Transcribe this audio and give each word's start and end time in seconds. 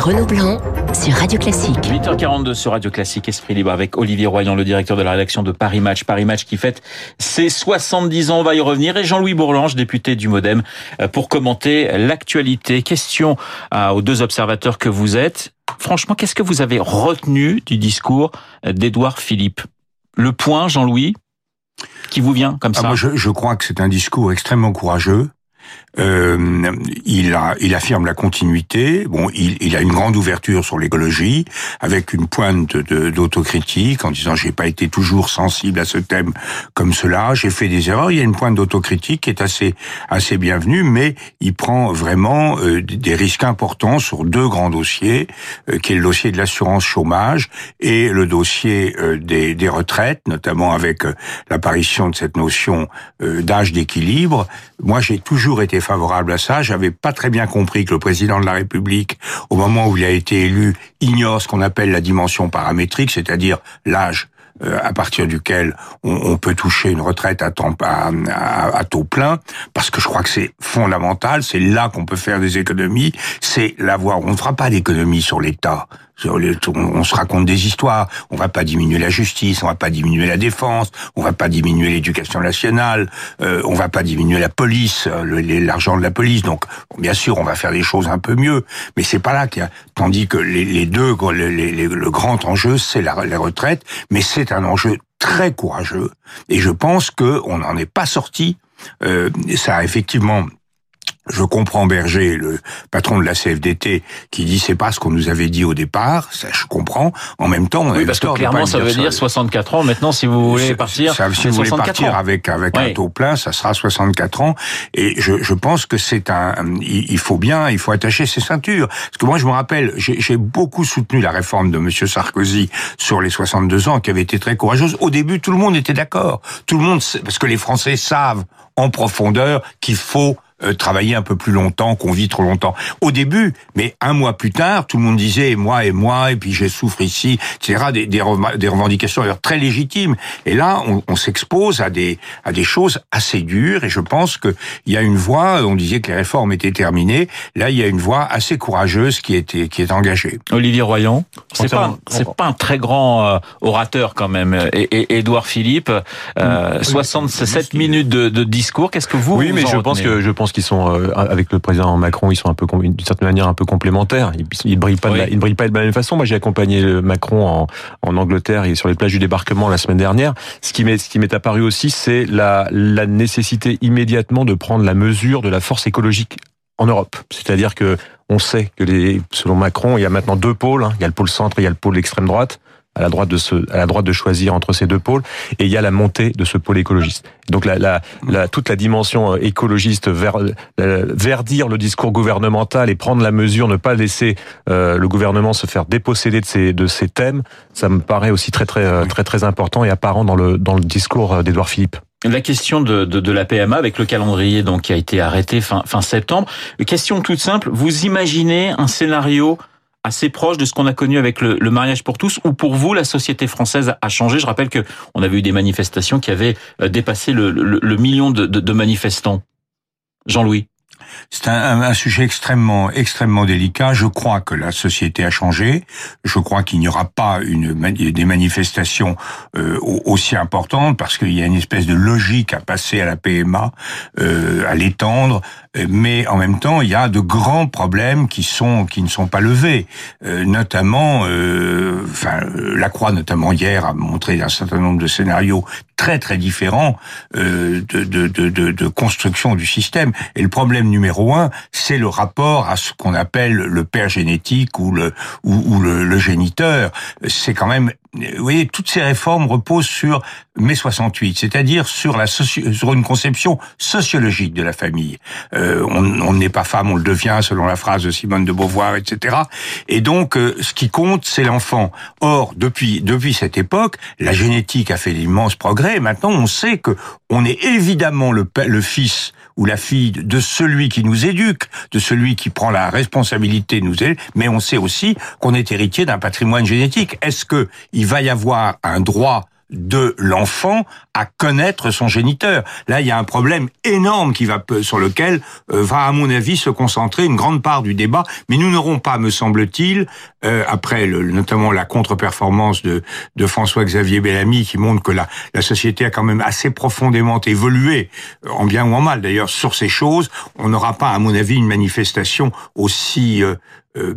Renaud 0.00 0.24
Blanc 0.24 0.58
sur 0.94 1.12
Radio 1.12 1.38
Classique. 1.38 1.76
8h42 1.76 2.54
sur 2.54 2.72
Radio 2.72 2.90
Classique, 2.90 3.28
Esprit 3.28 3.54
Libre 3.54 3.70
avec 3.70 3.98
Olivier 3.98 4.26
Royan, 4.26 4.54
le 4.54 4.64
directeur 4.64 4.96
de 4.96 5.02
la 5.02 5.10
rédaction 5.10 5.42
de 5.42 5.52
Paris 5.52 5.80
Match. 5.80 6.04
Paris 6.04 6.24
Match 6.24 6.46
qui 6.46 6.56
fête 6.56 6.80
ses 7.18 7.50
70 7.50 8.30
ans, 8.30 8.40
on 8.40 8.42
va 8.42 8.54
y 8.54 8.60
revenir. 8.60 8.96
Et 8.96 9.04
Jean-Louis 9.04 9.34
Bourlange, 9.34 9.74
député 9.74 10.16
du 10.16 10.28
Modem, 10.28 10.62
euh, 11.02 11.08
pour 11.08 11.28
commenter 11.28 11.98
l'actualité. 11.98 12.82
Question 12.82 13.36
aux 13.92 14.00
deux 14.00 14.22
observateurs 14.22 14.78
que 14.78 14.88
vous 14.88 15.18
êtes. 15.18 15.52
Franchement, 15.78 16.14
qu'est-ce 16.14 16.34
que 16.34 16.42
vous 16.42 16.62
avez 16.62 16.78
retenu 16.80 17.60
du 17.66 17.76
discours 17.76 18.32
d'Édouard 18.64 19.18
Philippe? 19.18 19.60
Le 20.16 20.32
point, 20.32 20.68
Jean-Louis, 20.68 21.14
qui 22.08 22.20
vous 22.20 22.32
vient 22.32 22.56
comme 22.58 22.72
ah, 22.76 22.80
ça? 22.80 22.86
moi, 22.86 22.96
je, 22.96 23.16
je 23.16 23.30
crois 23.30 23.56
que 23.56 23.66
c'est 23.66 23.80
un 23.80 23.88
discours 23.88 24.32
extrêmement 24.32 24.72
courageux 24.72 25.28
euh, 25.98 26.72
il, 27.04 27.34
a, 27.34 27.56
il 27.60 27.74
affirme 27.74 28.06
la 28.06 28.14
continuité. 28.14 29.06
Bon, 29.08 29.28
il, 29.34 29.56
il 29.60 29.76
a 29.76 29.80
une 29.80 29.90
grande 29.90 30.16
ouverture 30.16 30.64
sur 30.64 30.78
l'écologie, 30.78 31.44
avec 31.80 32.12
une 32.12 32.28
pointe 32.28 32.76
d'autocritique 32.76 34.04
en 34.04 34.12
disant 34.12 34.36
j'ai 34.36 34.52
pas 34.52 34.66
été 34.66 34.88
toujours 34.88 35.28
sensible 35.28 35.80
à 35.80 35.84
ce 35.84 35.98
thème 35.98 36.32
comme 36.74 36.92
cela, 36.92 37.34
j'ai 37.34 37.50
fait 37.50 37.68
des 37.68 37.90
erreurs. 37.90 38.12
Il 38.12 38.18
y 38.18 38.20
a 38.20 38.24
une 38.24 38.36
pointe 38.36 38.54
d'autocritique 38.54 39.22
qui 39.22 39.30
est 39.30 39.40
assez 39.40 39.74
assez 40.08 40.38
bienvenue, 40.38 40.84
mais 40.84 41.16
il 41.40 41.54
prend 41.54 41.92
vraiment 41.92 42.58
euh, 42.58 42.82
des 42.82 43.14
risques 43.14 43.44
importants 43.44 43.98
sur 43.98 44.24
deux 44.24 44.48
grands 44.48 44.70
dossiers, 44.70 45.26
euh, 45.68 45.78
qui 45.78 45.92
est 45.92 45.96
le 45.96 46.02
dossier 46.02 46.30
de 46.30 46.38
l'assurance 46.38 46.84
chômage 46.84 47.50
et 47.80 48.10
le 48.10 48.26
dossier 48.26 48.94
des, 49.20 49.54
des, 49.54 49.68
retraites, 49.68 50.22
notamment 50.26 50.72
avec 50.72 51.02
l'apparition 51.48 52.10
de 52.10 52.14
cette 52.14 52.36
notion 52.36 52.88
d'âge 53.20 53.72
d'équilibre. 53.72 54.46
Moi, 54.82 55.00
j'ai 55.00 55.18
toujours 55.18 55.59
été 55.62 55.80
favorable 55.80 56.32
à 56.32 56.38
ça. 56.38 56.62
J'avais 56.62 56.90
pas 56.90 57.12
très 57.12 57.30
bien 57.30 57.46
compris 57.46 57.84
que 57.84 57.92
le 57.92 57.98
président 57.98 58.40
de 58.40 58.46
la 58.46 58.52
République, 58.52 59.18
au 59.50 59.56
moment 59.56 59.88
où 59.88 59.96
il 59.96 60.04
a 60.04 60.10
été 60.10 60.42
élu, 60.42 60.74
ignore 61.00 61.40
ce 61.42 61.48
qu'on 61.48 61.60
appelle 61.60 61.90
la 61.90 62.00
dimension 62.00 62.48
paramétrique, 62.48 63.10
c'est-à-dire 63.10 63.58
l'âge 63.84 64.28
euh, 64.62 64.78
à 64.82 64.92
partir 64.92 65.26
duquel 65.26 65.74
on, 66.02 66.36
peut 66.36 66.54
toucher 66.54 66.90
une 66.90 67.00
retraite 67.00 67.40
à, 67.40 67.50
temps, 67.50 67.74
à, 67.80 68.84
taux 68.84 69.04
plein, 69.04 69.38
parce 69.72 69.88
que 69.90 70.02
je 70.02 70.06
crois 70.06 70.22
que 70.22 70.28
c'est 70.28 70.52
fondamental, 70.60 71.42
c'est 71.42 71.60
là 71.60 71.88
qu'on 71.88 72.04
peut 72.04 72.16
faire 72.16 72.40
des 72.40 72.58
économies, 72.58 73.12
c'est 73.40 73.74
l'avoir. 73.78 74.18
On 74.20 74.32
ne 74.32 74.36
fera 74.36 74.54
pas 74.54 74.68
d'économies 74.68 75.22
sur 75.22 75.40
l'État 75.40 75.86
on 76.26 77.04
se 77.04 77.14
raconte 77.14 77.46
des 77.46 77.66
histoires. 77.66 78.08
On 78.30 78.36
va 78.36 78.48
pas 78.48 78.64
diminuer 78.64 78.98
la 78.98 79.10
justice, 79.10 79.62
on 79.62 79.66
va 79.66 79.74
pas 79.74 79.90
diminuer 79.90 80.26
la 80.26 80.36
défense, 80.36 80.90
on 81.16 81.22
va 81.22 81.32
pas 81.32 81.48
diminuer 81.48 81.90
l'éducation 81.90 82.40
nationale, 82.40 83.10
euh, 83.40 83.62
on 83.64 83.74
va 83.74 83.88
pas 83.88 84.02
diminuer 84.02 84.38
la 84.38 84.48
police, 84.48 85.06
euh, 85.06 85.60
l'argent 85.60 85.96
de 85.96 86.02
la 86.02 86.10
police. 86.10 86.42
Donc, 86.42 86.64
bien 86.98 87.14
sûr, 87.14 87.38
on 87.38 87.44
va 87.44 87.54
faire 87.54 87.72
des 87.72 87.82
choses 87.82 88.08
un 88.08 88.18
peu 88.18 88.34
mieux, 88.34 88.64
mais 88.96 89.02
c'est 89.02 89.18
pas 89.18 89.32
là 89.32 89.46
qu'il 89.46 89.62
y 89.62 89.64
a. 89.64 89.70
Tandis 89.94 90.28
que 90.28 90.38
les, 90.38 90.86
deux, 90.86 91.14
le 91.20 92.10
grand 92.10 92.44
enjeu, 92.44 92.78
c'est 92.78 93.02
la, 93.02 93.24
la 93.24 93.38
retraite, 93.38 93.84
mais 94.10 94.22
c'est 94.22 94.52
un 94.52 94.64
enjeu 94.64 94.98
très 95.18 95.52
courageux. 95.52 96.10
Et 96.48 96.58
je 96.58 96.70
pense 96.70 97.10
que 97.12 97.40
on 97.44 97.58
n'en 97.58 97.76
est 97.76 97.86
pas 97.86 98.06
sorti. 98.06 98.56
Euh, 99.02 99.30
ça 99.56 99.76
a 99.76 99.84
effectivement 99.84 100.46
je 101.28 101.42
comprends 101.44 101.86
Berger, 101.86 102.36
le 102.36 102.58
patron 102.90 103.18
de 103.18 103.24
la 103.24 103.34
CFDT, 103.34 104.02
qui 104.30 104.44
dit 104.44 104.58
c'est 104.58 104.74
pas 104.74 104.90
ce 104.90 104.98
qu'on 104.98 105.10
nous 105.10 105.28
avait 105.28 105.48
dit 105.48 105.64
au 105.64 105.74
départ. 105.74 106.32
Ça, 106.32 106.48
je 106.50 106.64
comprends. 106.66 107.12
En 107.38 107.48
même 107.48 107.68
temps, 107.68 107.82
on 107.82 107.94
oui, 107.94 108.06
parce 108.06 108.20
que 108.20 108.26
clairement, 108.34 108.66
ça 108.66 108.78
veut 108.78 108.92
dire 108.92 109.12
64 109.12 109.74
ans. 109.74 109.84
Maintenant, 109.84 110.12
si 110.12 110.26
vous 110.26 110.50
voulez 110.50 110.74
partir, 110.74 111.14
ça, 111.14 111.32
si 111.32 111.48
vous 111.48 111.54
voulez 111.54 111.70
partir 111.70 112.16
avec 112.16 112.48
avec 112.48 112.76
un 112.76 112.92
taux 112.92 113.08
plein, 113.08 113.36
ça 113.36 113.52
sera 113.52 113.74
64 113.74 114.40
ans. 114.40 114.54
Et 114.94 115.20
je, 115.20 115.42
je 115.42 115.54
pense 115.54 115.86
que 115.86 115.98
c'est 115.98 116.30
un, 116.30 116.54
il 116.80 117.18
faut 117.18 117.36
bien, 117.36 117.68
il 117.68 117.78
faut 117.78 117.92
attacher 117.92 118.26
ses 118.26 118.40
ceintures. 118.40 118.88
Parce 118.88 119.18
que 119.18 119.26
moi, 119.26 119.38
je 119.38 119.46
me 119.46 119.52
rappelle, 119.52 119.92
j'ai 119.96 120.36
beaucoup 120.36 120.84
soutenu 120.84 121.20
la 121.20 121.30
réforme 121.30 121.70
de 121.70 121.78
Monsieur 121.78 122.06
Sarkozy 122.06 122.70
sur 122.98 123.20
les 123.20 123.30
62 123.30 123.88
ans, 123.88 124.00
qui 124.00 124.10
avait 124.10 124.22
été 124.22 124.38
très 124.38 124.56
courageuse. 124.56 124.96
Au 125.00 125.10
début, 125.10 125.40
tout 125.40 125.52
le 125.52 125.58
monde 125.58 125.76
était 125.76 125.92
d'accord. 125.92 126.40
Tout 126.66 126.78
le 126.78 126.84
monde, 126.84 127.00
parce 127.24 127.38
que 127.38 127.46
les 127.46 127.56
Français 127.56 127.96
savent 127.96 128.44
en 128.76 128.90
profondeur 128.90 129.62
qu'il 129.80 129.96
faut 129.96 130.36
euh, 130.62 130.74
travailler 130.74 131.14
un 131.14 131.22
peu 131.22 131.36
plus 131.36 131.52
longtemps, 131.52 131.96
qu'on 131.96 132.12
vit 132.12 132.28
trop 132.28 132.42
longtemps. 132.42 132.74
Au 133.00 133.10
début, 133.10 133.54
mais 133.74 133.94
un 134.00 134.12
mois 134.12 134.36
plus 134.36 134.50
tard, 134.52 134.86
tout 134.86 134.96
le 134.96 135.02
monde 135.02 135.16
disait 135.16 135.56
moi 135.56 135.84
et 135.84 135.92
moi, 135.92 136.32
et 136.32 136.36
puis 136.36 136.52
je 136.52 136.68
souffre 136.68 137.00
ici, 137.00 137.38
etc. 137.56 137.86
Des, 137.92 138.06
des, 138.06 138.22
des 138.56 138.68
revendications 138.68 139.22
très 139.42 139.58
légitimes. 139.58 140.16
Et 140.46 140.54
là, 140.54 140.82
on, 140.86 141.02
on 141.08 141.16
s'expose 141.16 141.80
à 141.80 141.90
des 141.90 142.18
à 142.44 142.52
des 142.52 142.64
choses 142.64 143.00
assez 143.10 143.42
dures. 143.42 143.84
Et 143.84 143.88
je 143.88 144.00
pense 144.00 144.36
que 144.36 144.54
il 144.86 144.92
y 144.92 144.96
a 144.96 145.02
une 145.02 145.16
voie. 145.16 145.62
On 145.64 145.76
disait 145.76 146.00
que 146.00 146.10
les 146.10 146.16
réformes 146.16 146.52
étaient 146.52 146.72
terminées. 146.72 147.28
Là, 147.56 147.70
il 147.70 147.76
y 147.76 147.82
a 147.82 147.86
une 147.86 147.98
voie 147.98 148.24
assez 148.24 148.58
courageuse 148.58 149.20
qui 149.20 149.36
est 149.36 149.68
qui 149.68 149.82
est 149.82 149.92
engagée. 149.92 150.38
Olivier 150.50 150.82
Royan, 150.82 151.24
c'est 151.52 151.70
pas 151.70 151.96
c'est 152.08 152.28
pas 152.34 152.46
un 152.46 152.52
très 152.52 152.78
grand 152.78 153.26
euh, 153.26 153.38
orateur 153.60 154.14
quand 154.14 154.28
même. 154.28 154.68
Et, 154.72 155.18
Édouard 155.18 155.46
Philippe, 155.46 155.90
euh, 156.38 156.82
67 156.82 157.74
minutes 157.74 158.08
de, 158.08 158.28
de 158.28 158.44
discours. 158.44 158.90
Qu'est-ce 158.90 159.08
que 159.08 159.16
vous 159.16 159.36
Oui, 159.36 159.52
mais 159.52 159.64
je 159.66 159.76
pense 159.76 160.00
que 160.00 160.20
je 160.20 160.30
pense 160.30 160.49
qu'ils 160.52 160.62
sont 160.62 160.94
euh, 160.94 161.12
avec 161.14 161.52
le 161.52 161.58
président 161.58 161.96
Macron, 161.96 162.30
ils 162.30 162.36
sont 162.36 162.48
un 162.48 162.54
peu 162.54 162.66
d'une 162.78 162.98
certaine 163.00 163.28
manière 163.28 163.48
un 163.48 163.54
peu 163.54 163.64
complémentaires. 163.64 164.32
Ils, 164.38 164.46
ils 164.64 164.78
brillent 164.78 164.96
pas, 164.96 165.10
de 165.10 165.16
la, 165.16 165.28
ils 165.28 165.38
brillent 165.38 165.54
pas 165.54 165.68
de 165.68 165.74
la 165.74 165.84
même 165.84 165.92
façon. 165.92 166.16
Moi, 166.16 166.24
j'ai 166.24 166.34
accompagné 166.34 166.84
Macron 167.02 167.46
en, 167.46 167.66
en 168.02 168.16
Angleterre 168.16 168.64
et 168.64 168.74
sur 168.74 168.88
les 168.88 168.94
plages 168.94 169.12
du 169.12 169.18
débarquement 169.18 169.68
la 169.68 169.78
semaine 169.78 169.98
dernière. 169.98 170.34
Ce 170.62 170.72
qui 170.72 170.84
m'est 170.84 170.98
ce 170.98 171.08
qui 171.08 171.18
m'est 171.18 171.32
apparu 171.34 171.62
aussi, 171.62 171.90
c'est 171.90 172.26
la, 172.26 172.68
la 172.70 173.06
nécessité 173.06 173.78
immédiatement 173.80 174.44
de 174.44 174.54
prendre 174.54 174.84
la 174.84 174.94
mesure 174.94 175.42
de 175.42 175.48
la 175.48 175.60
force 175.60 175.86
écologique 175.86 176.36
en 176.78 176.86
Europe. 176.86 177.16
C'est-à-dire 177.30 177.74
que 177.74 177.96
on 178.28 178.38
sait 178.38 178.70
que 178.76 178.84
les, 178.84 179.20
selon 179.32 179.56
Macron, 179.56 179.98
il 179.98 180.02
y 180.02 180.06
a 180.06 180.10
maintenant 180.10 180.36
deux 180.36 180.54
pôles. 180.54 180.84
Hein. 180.84 180.92
Il 180.96 181.02
y 181.02 181.04
a 181.04 181.08
le 181.08 181.12
pôle 181.12 181.28
centre 181.28 181.58
et 181.58 181.62
il 181.62 181.64
y 181.64 181.66
a 181.66 181.70
le 181.70 181.76
pôle 181.76 181.98
extrême 181.98 182.26
droite 182.26 182.60
à 182.96 183.02
la 183.02 183.08
droite 183.08 183.28
de 183.28 183.36
ce, 183.36 183.70
à 183.72 183.76
la 183.76 183.86
droite 183.86 184.04
de 184.04 184.12
choisir 184.12 184.52
entre 184.52 184.72
ces 184.72 184.86
deux 184.86 184.98
pôles, 184.98 185.22
et 185.58 185.64
il 185.64 185.70
y 185.70 185.76
a 185.76 185.80
la 185.80 185.90
montée 185.90 186.30
de 186.30 186.44
ce 186.44 186.58
pôle 186.58 186.78
écologiste. 186.78 187.24
Donc 187.48 187.64
la, 187.64 187.78
la, 187.78 188.02
la 188.28 188.48
toute 188.48 188.68
la 188.68 188.76
dimension 188.76 189.34
euh, 189.34 189.38
écologiste 189.40 190.08
vers, 190.08 190.36
euh, 190.36 191.06
verdir 191.08 191.68
le 191.68 191.78
discours 191.78 192.10
gouvernemental 192.10 192.90
et 192.90 192.96
prendre 192.96 193.22
la 193.22 193.30
mesure, 193.30 193.68
ne 193.68 193.76
pas 193.76 193.94
laisser 193.94 194.36
euh, 194.68 194.98
le 194.98 195.08
gouvernement 195.08 195.52
se 195.52 195.66
faire 195.66 195.86
déposséder 195.86 196.40
de 196.40 196.46
ces 196.46 196.72
de 196.72 196.86
ces 196.86 197.08
thèmes, 197.08 197.42
ça 197.74 197.88
me 197.88 198.00
paraît 198.00 198.30
aussi 198.30 198.50
très 198.50 198.66
très 198.66 199.06
très 199.06 199.24
très 199.24 199.44
important 199.44 199.84
et 199.84 199.90
apparent 199.90 200.24
dans 200.24 200.36
le 200.36 200.58
dans 200.58 200.74
le 200.74 200.80
discours 200.80 201.42
d'Édouard 201.42 201.68
Philippe. 201.68 201.96
La 202.22 202.42
question 202.42 202.82
de, 202.82 203.06
de, 203.06 203.18
de, 203.18 203.32
la 203.32 203.46
PMA 203.46 203.76
avec 203.76 203.98
le 203.98 204.04
calendrier 204.04 204.62
donc 204.62 204.82
qui 204.82 204.92
a 204.92 204.96
été 204.96 205.22
arrêté 205.22 205.62
fin, 205.62 205.82
fin 205.86 206.02
septembre. 206.02 206.48
Question 206.86 207.22
toute 207.22 207.38
simple, 207.38 207.70
vous 207.72 208.04
imaginez 208.04 208.74
un 208.76 208.88
scénario 208.88 209.56
assez 210.04 210.30
proche 210.30 210.56
de 210.56 210.64
ce 210.64 210.72
qu'on 210.72 210.86
a 210.86 210.94
connu 210.94 211.18
avec 211.18 211.40
le, 211.40 211.58
mariage 211.70 212.04
pour 212.04 212.18
tous, 212.18 212.40
ou 212.44 212.52
pour 212.52 212.74
vous, 212.74 212.94
la 212.94 213.04
société 213.04 213.46
française 213.46 213.94
a 214.00 214.08
changé 214.08 214.38
Je 214.38 214.46
rappelle 214.46 214.68
que 214.68 214.84
on 215.14 215.22
avait 215.22 215.38
eu 215.38 215.42
des 215.42 215.52
manifestations 215.52 216.20
qui 216.20 216.30
avaient 216.30 216.56
euh, 216.80 216.88
dépassé 216.88 217.32
le, 217.32 217.96
million 217.96 218.30
de, 218.30 218.72
manifestants. 218.72 219.42
Jean-Louis 220.26 220.66
c'est 221.30 221.48
un, 221.48 221.82
un, 221.82 221.94
sujet 221.94 222.24
extrêmement, 222.24 222.90
extrêmement 222.90 223.44
délicat. 223.44 223.92
Je 223.92 224.06
crois 224.06 224.40
que 224.40 224.54
la 224.54 224.72
société 224.72 225.24
a 225.24 225.30
changé. 225.30 225.84
Je 226.24 226.38
crois 226.38 226.62
qu'il 226.62 226.80
n'y 226.80 226.88
aura 226.88 227.04
pas 227.04 227.40
une, 227.42 227.74
des 227.92 228.24
manifestations 228.24 229.16
euh, 229.56 229.78
aussi 229.80 230.36
importantes 230.36 230.96
parce 230.96 231.18
qu'il 231.18 231.32
y 231.32 231.42
a 231.42 231.46
une 231.46 231.54
espèce 231.54 231.86
de 231.86 231.94
logique 231.94 232.54
à 232.54 232.60
passer 232.60 233.00
à 233.00 233.06
la 233.06 233.16
PMA, 233.16 233.72
euh, 234.18 234.64
à 234.68 234.74
l'étendre. 234.74 235.40
Mais 235.88 236.26
en 236.26 236.36
même 236.36 236.58
temps, 236.58 236.80
il 236.80 236.88
y 236.88 236.96
a 236.96 237.08
de 237.08 237.20
grands 237.20 237.68
problèmes 237.68 238.26
qui 238.26 238.42
sont 238.42 238.86
qui 238.86 239.02
ne 239.02 239.08
sont 239.08 239.28
pas 239.28 239.38
levés, 239.38 239.86
euh, 240.24 240.44
notamment, 240.44 241.22
euh, 241.26 242.04
enfin, 242.10 242.40
la 242.56 242.88
Croix 242.88 243.12
notamment 243.12 243.52
hier 243.52 243.86
a 243.86 243.94
montré 243.94 244.42
un 244.42 244.48
certain 244.48 244.78
nombre 244.78 245.00
de 245.00 245.06
scénarios 245.06 245.64
très 245.94 246.18
très 246.18 246.38
différents 246.38 246.98
euh, 247.36 247.82
de, 247.88 248.02
de, 248.02 248.26
de, 248.26 248.48
de, 248.48 248.88
construction 248.88 249.54
du 249.54 249.64
système. 249.64 250.12
Et 250.34 250.42
le 250.42 250.48
problème 250.48 250.88
numéro 250.88 251.34
un, 251.34 251.50
c'est 251.70 251.98
le 251.98 252.08
rapport 252.08 252.68
à 252.68 252.76
ce 252.76 252.92
qu'on 252.92 253.14
appelle 253.14 253.54
le 253.54 253.84
père 253.84 254.08
génétique 254.08 254.76
ou 254.80 254.90
le 254.90 255.12
ou, 255.44 255.78
le, 255.78 256.04
le 256.04 256.18
géniteur. 256.18 256.90
C'est 257.28 257.54
quand 257.54 257.68
même 257.68 257.92
vous 258.14 258.42
voyez, 258.42 258.66
toutes 258.66 258.90
ces 258.90 259.02
réformes 259.02 259.46
reposent 259.46 259.86
sur 259.86 260.22
mai 260.56 260.74
68, 260.74 261.38
c'est-à-dire 261.38 261.86
sur 261.86 262.20
sur 262.26 262.92
une 262.92 263.04
conception 263.04 263.58
sociologique 263.78 264.52
de 264.52 264.62
la 264.62 264.72
famille. 264.72 265.18
Euh, 265.54 265.86
on 265.88 266.32
n'est 266.32 266.48
pas 266.48 266.64
femme, 266.64 266.90
on 266.90 266.96
le 266.96 267.02
devient, 267.02 267.38
selon 267.40 267.66
la 267.66 267.76
phrase 267.76 268.02
de 268.02 268.10
Simone 268.10 268.44
de 268.44 268.52
Beauvoir, 268.52 268.96
etc. 268.96 269.36
Et 269.88 270.00
donc, 270.00 270.36
euh, 270.36 270.56
ce 270.60 270.74
qui 270.74 270.90
compte, 270.90 271.24
c'est 271.24 271.44
l'enfant. 271.44 271.92
Or, 272.20 272.52
depuis 272.56 273.00
depuis 273.00 273.32
cette 273.32 273.56
époque, 273.56 273.96
la 274.18 274.32
génétique 274.32 274.90
a 274.90 274.96
fait 274.96 275.12
d'immenses 275.12 275.54
progrès. 275.54 276.00
Maintenant, 276.00 276.30
on 276.30 276.46
sait 276.46 276.78
que 276.78 276.96
on 277.30 277.44
est 277.44 277.64
évidemment 277.64 278.32
le, 278.32 278.48
le 278.66 278.80
fils 278.80 279.32
ou 279.60 279.66
la 279.66 279.76
fille 279.76 280.10
de 280.12 280.40
celui 280.40 280.88
qui 280.88 281.04
nous 281.04 281.26
éduque, 281.26 281.64
de 281.92 281.98
celui 281.98 282.34
qui 282.34 282.48
prend 282.48 282.70
la 282.70 282.88
responsabilité 282.88 283.80
de 283.80 283.84
nous 283.84 284.02
élever, 284.02 284.16
mais 284.34 284.48
on 284.48 284.58
sait 284.58 284.78
aussi 284.78 285.16
qu'on 285.38 285.52
est 285.52 285.70
héritier 285.70 286.06
d'un 286.06 286.18
patrimoine 286.18 286.64
génétique. 286.64 287.18
Est-ce 287.20 287.44
que 287.44 287.68
il 287.92 288.06
va 288.06 288.22
y 288.22 288.30
avoir 288.30 288.78
un 288.82 289.00
droit 289.00 289.49
de 289.70 290.14
l'enfant 290.18 290.84
à 291.14 291.26
connaître 291.26 291.90
son 291.90 292.08
géniteur. 292.08 292.64
Là, 292.88 293.00
il 293.00 293.06
y 293.06 293.10
a 293.10 293.18
un 293.18 293.24
problème 293.24 293.68
énorme 293.84 294.32
qui 294.32 294.44
va 294.44 294.62
sur 294.82 294.98
lequel 294.98 295.40
euh, 295.72 295.82
va, 295.82 296.06
à 296.06 296.12
mon 296.12 296.30
avis, 296.30 296.56
se 296.56 296.70
concentrer 296.70 297.24
une 297.24 297.36
grande 297.36 297.62
part 297.62 297.82
du 297.82 297.94
débat. 297.94 298.24
Mais 298.48 298.56
nous 298.56 298.70
n'aurons 298.70 298.98
pas, 298.98 299.18
me 299.18 299.30
semble-t-il, 299.30 300.06
euh, 300.44 300.64
après 300.68 301.06
le, 301.06 301.22
notamment 301.22 301.72
la 301.72 301.84
contre-performance 301.84 302.82
de, 302.82 303.02
de 303.36 303.46
François-Xavier 303.46 304.20
Bellamy, 304.20 304.64
qui 304.64 304.78
montre 304.78 305.02
que 305.02 305.12
la, 305.12 305.28
la 305.54 305.62
société 305.62 306.04
a 306.04 306.10
quand 306.10 306.24
même 306.24 306.40
assez 306.40 306.70
profondément 306.70 307.40
évolué, 307.40 308.10
en 308.48 308.66
bien 308.66 308.84
ou 308.84 308.94
en 308.94 309.00
mal 309.00 309.20
d'ailleurs, 309.20 309.50
sur 309.50 309.74
ces 309.74 309.88
choses. 309.88 310.30
On 310.56 310.68
n'aura 310.68 310.94
pas, 310.94 311.10
à 311.10 311.18
mon 311.18 311.34
avis, 311.34 311.56
une 311.56 311.66
manifestation 311.66 312.52
aussi 312.74 313.42
euh, 313.42 313.54
euh, 313.96 314.14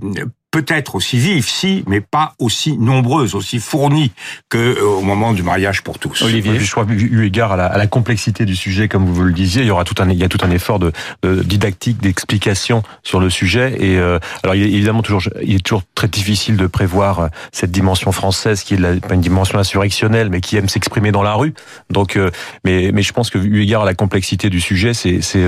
peut-être 0.54 0.94
aussi 0.94 1.18
vive, 1.18 1.50
si, 1.50 1.84
mais 1.88 2.00
pas 2.00 2.36
aussi 2.38 2.78
nombreuse, 2.78 3.34
aussi 3.34 3.58
fournie 3.58 4.12
que 4.50 4.60
euh, 4.60 4.84
au 4.84 5.02
moment 5.02 5.34
du 5.34 5.42
mariage 5.42 5.82
pour 5.82 5.98
tous. 5.98 6.22
Olivier, 6.22 6.60
je 6.60 6.72
crois 6.72 6.86
eu 6.88 7.26
égard 7.26 7.54
à 7.54 7.58
la, 7.58 7.66
à 7.66 7.78
la, 7.80 7.88
complexité 7.88 8.46
du 8.46 8.56
sujet, 8.56 8.88
comme 8.88 9.04
vous 9.04 9.24
le 9.24 9.34
disiez, 9.34 9.64
il 9.64 9.68
y 9.68 9.72
aura 9.72 9.84
tout 9.84 9.96
un, 9.98 10.08
il 10.12 10.18
y 10.20 10.24
a 10.24 10.30
tout 10.30 10.38
un 10.44 10.52
effort 10.52 10.78
de, 10.78 10.92
de 11.24 11.42
didactique, 11.42 12.00
d'explication 12.00 12.84
sur 13.02 13.20
le 13.20 13.32
sujet. 13.32 13.78
Et 13.80 13.98
euh, 13.98 14.20
alors, 14.44 14.54
il 14.54 14.62
est 14.62 14.70
évidemment 14.70 15.02
toujours, 15.02 15.24
il 15.42 15.56
est 15.56 15.66
toujours 15.66 15.82
très 15.96 16.08
difficile 16.08 16.56
de 16.56 16.68
prévoir 16.68 17.20
euh, 17.20 17.28
cette 17.52 17.72
dimension 17.72 18.12
française 18.12 18.62
qui 18.62 18.76
est 18.76 18.80
la, 18.80 18.96
pas 18.98 19.16
une 19.16 19.22
dimension 19.22 19.58
insurrectionnelle, 19.58 20.30
mais 20.30 20.40
qui 20.40 20.56
aime 20.58 20.70
s'exprimer 20.70 21.12
dans 21.12 21.24
la 21.24 21.34
rue. 21.34 21.56
Donc, 21.90 22.20
mais, 22.64 22.92
mais 22.94 23.02
je 23.02 23.12
pense 23.12 23.32
que 23.32 23.40
eu 23.40 23.64
égard 23.64 23.82
à 23.82 23.86
la 23.86 23.96
complexité 23.96 24.52
du 24.52 24.62
sujet, 24.62 24.94
c'est, 24.94 25.22
c'est, 25.22 25.44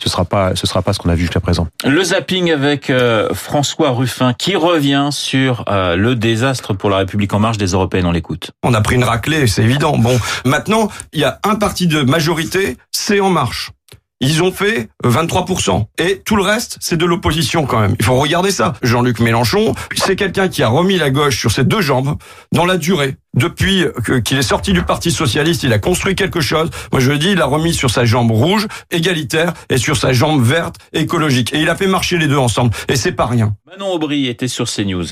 ce 0.00 0.08
sera 0.08 0.24
pas, 0.24 0.56
ce 0.56 0.66
sera 0.66 0.82
pas 0.82 0.92
ce 0.92 0.98
qu'on 0.98 1.10
a 1.10 1.14
vu 1.14 1.22
jusqu'à 1.22 1.40
présent. 1.40 1.68
Le 1.84 2.02
zapping 2.02 2.50
avec 2.50 2.92
François 3.32 3.90
Ruffin. 3.90 4.34
Qui 4.47 4.47
qui 4.48 4.56
revient 4.56 5.10
sur 5.12 5.62
euh, 5.68 5.94
le 5.94 6.16
désastre 6.16 6.72
pour 6.72 6.88
la 6.88 6.96
République 6.96 7.34
en 7.34 7.38
marche 7.38 7.58
des 7.58 7.72
Européennes. 7.72 8.06
On 8.06 8.12
l'écoute. 8.12 8.50
On 8.62 8.72
a 8.72 8.80
pris 8.80 8.94
une 8.94 9.04
raclée, 9.04 9.46
c'est 9.46 9.62
évident. 9.62 9.98
Bon, 9.98 10.18
maintenant, 10.46 10.88
il 11.12 11.20
y 11.20 11.24
a 11.24 11.38
un 11.44 11.56
parti 11.56 11.86
de 11.86 12.00
majorité, 12.00 12.78
c'est 12.90 13.20
En 13.20 13.28
Marche. 13.28 13.72
Ils 14.20 14.42
ont 14.42 14.50
fait 14.50 14.88
23%. 15.04 15.86
Et 15.98 16.22
tout 16.24 16.34
le 16.34 16.42
reste, 16.42 16.76
c'est 16.80 16.96
de 16.96 17.06
l'opposition 17.06 17.66
quand 17.66 17.78
même. 17.78 17.94
Il 18.00 18.04
faut 18.04 18.16
regarder 18.16 18.50
ça. 18.50 18.74
Jean-Luc 18.82 19.20
Mélenchon, 19.20 19.74
c'est 19.94 20.16
quelqu'un 20.16 20.48
qui 20.48 20.62
a 20.64 20.68
remis 20.68 20.98
la 20.98 21.10
gauche 21.10 21.38
sur 21.38 21.52
ses 21.52 21.64
deux 21.64 21.80
jambes 21.80 22.16
dans 22.52 22.64
la 22.64 22.78
durée. 22.78 23.16
Depuis 23.34 23.84
qu'il 24.24 24.36
est 24.36 24.42
sorti 24.42 24.72
du 24.72 24.82
Parti 24.82 25.12
Socialiste, 25.12 25.62
il 25.62 25.72
a 25.72 25.78
construit 25.78 26.16
quelque 26.16 26.40
chose. 26.40 26.70
Moi, 26.90 27.00
je 27.00 27.12
dis, 27.12 27.30
il 27.30 27.40
a 27.40 27.46
remis 27.46 27.72
sur 27.72 27.90
sa 27.90 28.04
jambe 28.04 28.32
rouge, 28.32 28.66
égalitaire, 28.90 29.52
et 29.70 29.78
sur 29.78 29.96
sa 29.96 30.12
jambe 30.12 30.42
verte, 30.42 30.76
écologique. 30.92 31.54
Et 31.54 31.60
il 31.60 31.68
a 31.68 31.76
fait 31.76 31.86
marcher 31.86 32.18
les 32.18 32.26
deux 32.26 32.38
ensemble. 32.38 32.74
Et 32.88 32.96
c'est 32.96 33.12
pas 33.12 33.26
rien. 33.26 33.54
Manon 33.66 33.92
Aubry 33.92 34.26
était 34.26 34.48
sur 34.48 34.68
CNews. 34.68 35.06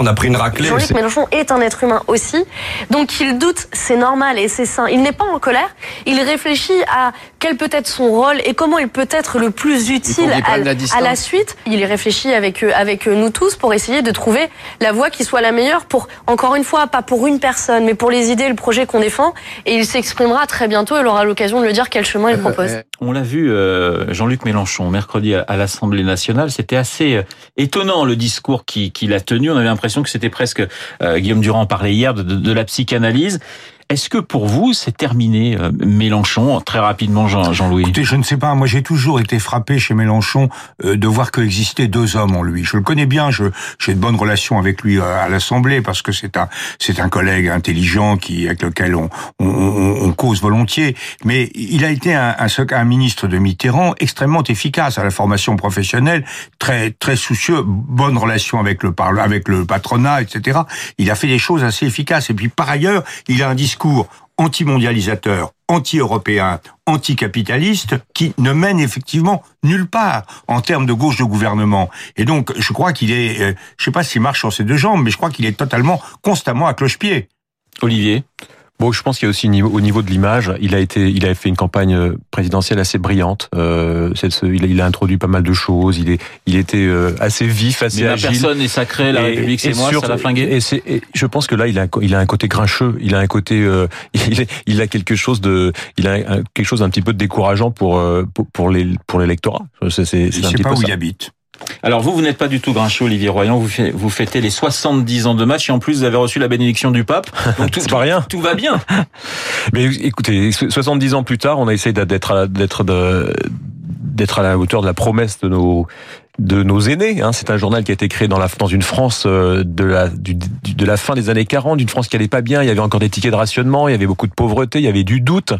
On 0.00 0.06
a 0.06 0.14
pris 0.14 0.28
une 0.28 0.36
raclée. 0.36 0.68
Jean-Luc 0.68 0.92
Mélenchon 0.92 1.26
est 1.32 1.50
un 1.50 1.60
être 1.60 1.82
humain 1.82 2.02
aussi. 2.06 2.44
Donc 2.88 3.18
il 3.18 3.36
doute, 3.36 3.66
c'est 3.72 3.96
normal 3.96 4.38
et 4.38 4.46
c'est 4.46 4.64
sain. 4.64 4.86
Il 4.86 5.02
n'est 5.02 5.10
pas 5.10 5.24
en 5.24 5.40
colère. 5.40 5.74
Il 6.06 6.20
réfléchit 6.20 6.80
à 6.86 7.10
quel 7.40 7.56
peut 7.56 7.68
être 7.72 7.88
son 7.88 8.08
rôle 8.08 8.40
et 8.44 8.54
comment 8.54 8.78
il 8.78 8.88
peut 8.88 9.08
être 9.10 9.40
le 9.40 9.50
plus 9.50 9.90
utile 9.90 10.30
à, 10.46 11.00
la 11.00 11.16
suite. 11.16 11.56
Il 11.66 11.80
y 11.80 11.84
réfléchit 11.84 12.32
avec, 12.32 12.62
euh, 12.62 12.70
avec 12.76 13.08
euh, 13.08 13.16
nous 13.16 13.30
tous 13.30 13.56
pour 13.56 13.74
essayer 13.74 14.02
de 14.02 14.12
trouver 14.12 14.48
la 14.80 14.92
voie 14.92 15.10
qui 15.10 15.24
soit 15.24 15.40
la 15.40 15.50
meilleure 15.50 15.84
pour, 15.84 16.06
encore 16.28 16.54
une 16.54 16.64
fois, 16.64 16.86
pas 16.86 17.02
pour 17.02 17.26
une 17.26 17.40
personne, 17.40 17.84
mais 17.84 17.94
pour 17.94 18.12
les 18.12 18.30
idées, 18.30 18.48
le 18.48 18.54
projet 18.54 18.86
qu'on 18.86 19.00
défend. 19.00 19.34
Et 19.66 19.74
il 19.74 19.84
s'exprimera 19.84 20.46
très 20.46 20.68
bientôt. 20.68 20.96
Il 20.96 21.06
aura 21.08 21.24
l'occasion 21.24 21.60
de 21.60 21.66
le 21.66 21.72
dire 21.72 21.90
quel 21.90 22.04
chemin 22.04 22.30
il 22.30 22.36
euh, 22.36 22.42
propose. 22.42 22.70
On 23.00 23.12
l'a 23.12 23.22
vu, 23.22 23.52
Jean-Luc 24.08 24.44
Mélenchon, 24.44 24.90
mercredi 24.90 25.34
à 25.34 25.56
l'Assemblée 25.56 26.02
nationale. 26.02 26.50
C'était 26.50 26.76
assez 26.76 27.22
étonnant 27.56 28.04
le 28.04 28.16
discours 28.16 28.64
qu'il 28.64 29.12
a 29.12 29.20
tenu. 29.20 29.50
On 29.50 29.56
avait 29.56 29.66
l'impression 29.66 30.02
que 30.02 30.08
c'était 30.08 30.30
presque, 30.30 30.66
euh, 31.02 31.18
Guillaume 31.18 31.40
Durand 31.40 31.66
parlait 31.66 31.94
hier 31.94 32.14
de, 32.14 32.22
de 32.22 32.52
la 32.52 32.64
psychanalyse. 32.64 33.40
Est-ce 33.90 34.10
que 34.10 34.18
pour 34.18 34.46
vous, 34.46 34.74
c'est 34.74 34.94
terminé, 34.94 35.56
euh, 35.58 35.72
Mélenchon, 35.72 36.60
très 36.60 36.78
rapidement, 36.78 37.26
Jean-Louis 37.26 37.84
Écoutez, 37.84 38.04
je 38.04 38.16
ne 38.16 38.22
sais 38.22 38.36
pas. 38.36 38.54
Moi, 38.54 38.66
j'ai 38.66 38.82
toujours 38.82 39.18
été 39.18 39.38
frappé 39.38 39.78
chez 39.78 39.94
Mélenchon 39.94 40.50
euh, 40.84 40.98
de 40.98 41.06
voir 41.06 41.30
coexister 41.30 41.88
deux 41.88 42.14
hommes 42.14 42.36
en 42.36 42.42
lui. 42.42 42.64
Je 42.64 42.76
le 42.76 42.82
connais 42.82 43.06
bien. 43.06 43.30
Je 43.30 43.44
j'ai 43.78 43.94
de 43.94 43.98
bonnes 43.98 44.16
relations 44.16 44.58
avec 44.58 44.82
lui 44.82 44.98
euh, 44.98 45.24
à 45.24 45.30
l'Assemblée 45.30 45.80
parce 45.80 46.02
que 46.02 46.12
c'est 46.12 46.36
un 46.36 46.50
c'est 46.78 47.00
un 47.00 47.08
collègue 47.08 47.48
intelligent 47.48 48.18
qui 48.18 48.46
avec 48.46 48.60
lequel 48.60 48.94
on, 48.94 49.08
on, 49.38 49.46
on, 49.46 50.12
cause 50.12 50.42
volontiers. 50.42 50.94
Mais 51.24 51.50
il 51.54 51.82
a 51.82 51.90
été 51.90 52.14
un, 52.14 52.36
un, 52.38 52.46
un, 52.70 52.84
ministre 52.84 53.26
de 53.26 53.38
Mitterrand 53.38 53.94
extrêmement 54.00 54.42
efficace 54.42 54.98
à 54.98 55.04
la 55.04 55.10
formation 55.10 55.56
professionnelle, 55.56 56.26
très 56.58 56.90
très 56.90 57.16
soucieux, 57.16 57.62
bonne 57.64 58.18
relation 58.18 58.60
avec 58.60 58.82
le 58.82 58.94
avec 59.18 59.48
le 59.48 59.64
patronat, 59.64 60.20
etc. 60.20 60.58
Il 60.98 61.10
a 61.10 61.14
fait 61.14 61.28
des 61.28 61.38
choses 61.38 61.64
assez 61.64 61.86
efficaces. 61.86 62.28
Et 62.28 62.34
puis 62.34 62.48
par 62.48 62.68
ailleurs, 62.68 63.02
il 63.28 63.42
a 63.42 63.48
un 63.48 63.54
discours 63.54 63.77
discours 63.78 64.08
anti-mondialisateur, 64.38 65.52
anti-européen, 65.68 66.60
anticapitaliste 66.86 67.96
qui 68.12 68.34
ne 68.38 68.52
mène 68.52 68.80
effectivement 68.80 69.42
nulle 69.62 69.86
part 69.86 70.24
en 70.48 70.60
termes 70.60 70.86
de 70.86 70.92
gauche 70.92 71.18
de 71.18 71.24
gouvernement. 71.24 71.88
Et 72.16 72.24
donc, 72.24 72.52
je 72.58 72.72
crois 72.72 72.92
qu'il 72.92 73.12
est, 73.12 73.40
euh, 73.40 73.54
je 73.76 73.84
sais 73.84 73.90
pas 73.92 74.02
s'il 74.02 74.20
marche 74.20 74.40
sur 74.40 74.52
ses 74.52 74.64
deux 74.64 74.76
jambes, 74.76 75.02
mais 75.04 75.10
je 75.10 75.16
crois 75.16 75.30
qu'il 75.30 75.46
est 75.46 75.56
totalement, 75.56 76.00
constamment 76.22 76.66
à 76.66 76.74
cloche-pied. 76.74 77.28
Olivier? 77.82 78.24
Bon, 78.80 78.92
je 78.92 79.02
pense 79.02 79.18
qu'il 79.18 79.26
y 79.26 79.28
a 79.28 79.30
aussi 79.30 79.48
au 79.60 79.80
niveau 79.80 80.02
de 80.02 80.10
l'image, 80.10 80.52
il 80.60 80.72
a 80.76 80.78
été, 80.78 81.10
il 81.10 81.26
a 81.26 81.34
fait 81.34 81.48
une 81.48 81.56
campagne 81.56 81.94
euh, 81.94 82.16
présidentielle 82.30 82.78
assez 82.78 82.98
brillante. 82.98 83.48
Euh, 83.56 84.12
il, 84.42 84.64
a, 84.64 84.66
il, 84.68 84.80
a, 84.80 84.86
introduit 84.86 85.18
pas 85.18 85.26
mal 85.26 85.42
de 85.42 85.52
choses. 85.52 85.98
Il 85.98 86.10
est, 86.10 86.22
il 86.46 86.54
était 86.54 86.76
euh, 86.76 87.12
assez 87.18 87.44
vif, 87.44 87.82
assez 87.82 88.02
Mais 88.02 88.08
agile. 88.08 88.30
personne 88.30 88.58
n'est 88.58 88.68
sacré. 88.68 89.10
La 89.10 89.22
République, 89.22 89.58
c'est 89.58 89.74
moi. 89.74 89.90
ça 89.92 90.06
l'a 90.06 90.16
flingué. 90.16 90.42
Et, 90.56 90.94
et, 90.94 91.02
je 91.12 91.26
pense 91.26 91.48
que 91.48 91.56
là, 91.56 91.66
il 91.66 91.76
a, 91.80 91.88
il 92.00 92.14
a 92.14 92.20
un 92.20 92.26
côté 92.26 92.46
grincheux. 92.46 92.96
Il 93.00 93.16
a 93.16 93.18
un 93.18 93.26
côté, 93.26 93.60
euh, 93.60 93.88
il, 94.14 94.46
il, 94.66 94.80
a 94.80 94.86
quelque 94.86 95.16
chose 95.16 95.40
de, 95.40 95.72
il 95.96 96.06
a 96.06 96.20
quelque 96.54 96.66
chose 96.66 96.80
d'un 96.80 96.90
petit 96.90 97.02
peu 97.02 97.12
décourageant 97.12 97.72
pour, 97.72 98.00
pour, 98.32 98.46
pour 98.46 98.70
les, 98.70 98.86
pour 99.08 99.18
l'électorat. 99.18 99.66
C'est, 99.88 100.04
c'est, 100.04 100.30
je 100.30 100.40
sais 100.40 100.62
pas 100.62 100.72
où 100.72 100.82
il 100.82 100.92
habite. 100.92 101.32
Alors 101.82 102.00
vous, 102.00 102.12
vous 102.12 102.22
n'êtes 102.22 102.38
pas 102.38 102.48
du 102.48 102.60
tout 102.60 102.72
grincheux, 102.72 103.04
Olivier 103.04 103.28
Royan. 103.28 103.58
Vous, 103.58 103.68
vous 103.94 104.10
fêtez 104.10 104.40
les 104.40 104.50
70 104.50 105.26
ans 105.26 105.34
de 105.34 105.44
match 105.44 105.68
et 105.68 105.72
en 105.72 105.78
plus 105.78 105.98
vous 105.98 106.04
avez 106.04 106.16
reçu 106.16 106.38
la 106.38 106.48
bénédiction 106.48 106.90
du 106.90 107.04
pape. 107.04 107.30
Donc 107.58 107.70
tout, 107.70 107.80
pas 107.82 107.98
rien. 107.98 108.22
Tout 108.28 108.40
va 108.40 108.54
bien. 108.54 108.80
Mais 109.72 109.84
écoutez, 109.84 110.50
70 110.52 111.14
ans 111.14 111.22
plus 111.22 111.38
tard, 111.38 111.58
on 111.58 111.68
a 111.68 111.72
essayé 111.72 111.92
d'être 111.92 112.46
d'être 112.46 112.84
d'être 112.84 114.38
à 114.38 114.42
la 114.42 114.58
hauteur 114.58 114.80
de 114.82 114.86
la 114.86 114.94
promesse 114.94 115.38
de 115.40 115.48
nos 115.48 115.86
de 116.38 116.62
nos 116.62 116.80
aînés. 116.80 117.20
Hein. 117.20 117.32
C'est 117.32 117.50
un 117.50 117.56
journal 117.56 117.82
qui 117.82 117.90
a 117.90 117.94
été 117.94 118.08
créé 118.08 118.28
dans, 118.28 118.38
la, 118.38 118.48
dans 118.58 118.66
une 118.66 118.82
France 118.82 119.24
euh, 119.26 119.64
de 119.64 119.84
la, 119.84 120.08
du, 120.08 120.34
de 120.34 120.84
la 120.84 120.96
fin 120.96 121.14
des 121.14 121.30
années 121.30 121.44
40, 121.44 121.78
d'une 121.78 121.88
France 121.88 122.08
qui 122.08 122.16
allait 122.16 122.28
pas 122.28 122.42
bien. 122.42 122.62
Il 122.62 122.68
y 122.68 122.70
avait 122.70 122.80
encore 122.80 123.00
des 123.00 123.10
tickets 123.10 123.32
de 123.32 123.36
rationnement, 123.36 123.88
il 123.88 123.92
y 123.92 123.94
avait 123.94 124.06
beaucoup 124.06 124.26
de 124.26 124.32
pauvreté, 124.32 124.78
il 124.78 124.84
y 124.84 124.88
avait 124.88 125.04
du 125.04 125.20
doute. 125.20 125.52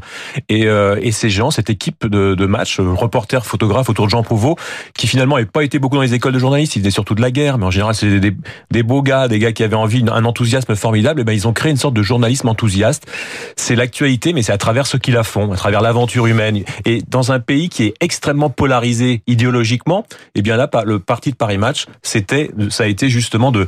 Et, 0.48 0.66
euh, 0.66 0.98
et 1.02 1.10
ces 1.10 1.30
gens, 1.30 1.50
cette 1.50 1.70
équipe 1.70 2.06
de, 2.06 2.34
de 2.34 2.46
match, 2.46 2.78
euh, 2.78 2.92
reporters, 2.92 3.44
photographes 3.44 3.90
autour 3.90 4.06
de 4.06 4.10
Jean 4.10 4.22
Prouveau, 4.22 4.56
qui 4.94 5.08
finalement 5.08 5.34
n'avaient 5.34 5.46
pas 5.46 5.64
été 5.64 5.78
beaucoup 5.78 5.96
dans 5.96 6.02
les 6.02 6.14
écoles 6.14 6.32
de 6.32 6.38
journalistes, 6.38 6.76
ils 6.76 6.80
étaient 6.80 6.90
surtout 6.90 7.16
de 7.16 7.22
la 7.22 7.32
guerre, 7.32 7.58
mais 7.58 7.66
en 7.66 7.70
général 7.70 7.94
c'était 7.94 8.20
des, 8.20 8.36
des, 8.70 8.82
beaux 8.82 9.02
gars, 9.02 9.26
des 9.26 9.40
gars 9.40 9.52
qui 9.52 9.64
avaient 9.64 9.74
envie, 9.74 10.04
un 10.10 10.24
enthousiasme 10.24 10.76
formidable. 10.76 11.20
Et 11.20 11.24
ben 11.24 11.32
ils 11.32 11.48
ont 11.48 11.52
créé 11.52 11.72
une 11.72 11.76
sorte 11.76 11.94
de 11.94 12.02
journalisme 12.02 12.48
enthousiaste. 12.48 13.04
C'est 13.56 13.74
l'actualité, 13.74 14.32
mais 14.32 14.42
c'est 14.42 14.52
à 14.52 14.58
travers 14.58 14.86
ce 14.86 14.96
qu'ils 14.96 15.14
la 15.14 15.24
font, 15.24 15.52
à 15.52 15.56
travers 15.56 15.80
l'aventure 15.80 16.26
humaine. 16.26 16.62
Et 16.84 17.02
dans 17.08 17.32
un 17.32 17.40
pays 17.40 17.68
qui 17.68 17.84
est 17.84 17.94
extrêmement 18.00 18.50
polarisé 18.50 19.22
idéologiquement, 19.26 20.04
et 20.34 20.40
eh 20.40 20.42
bien 20.42 20.56
là 20.56 20.67
le 20.84 20.98
parti 20.98 21.30
de 21.30 21.36
Paris 21.36 21.58
Match, 21.58 21.86
c'était, 22.02 22.50
ça 22.70 22.84
a 22.84 22.86
été 22.86 23.08
justement 23.08 23.52
de 23.52 23.66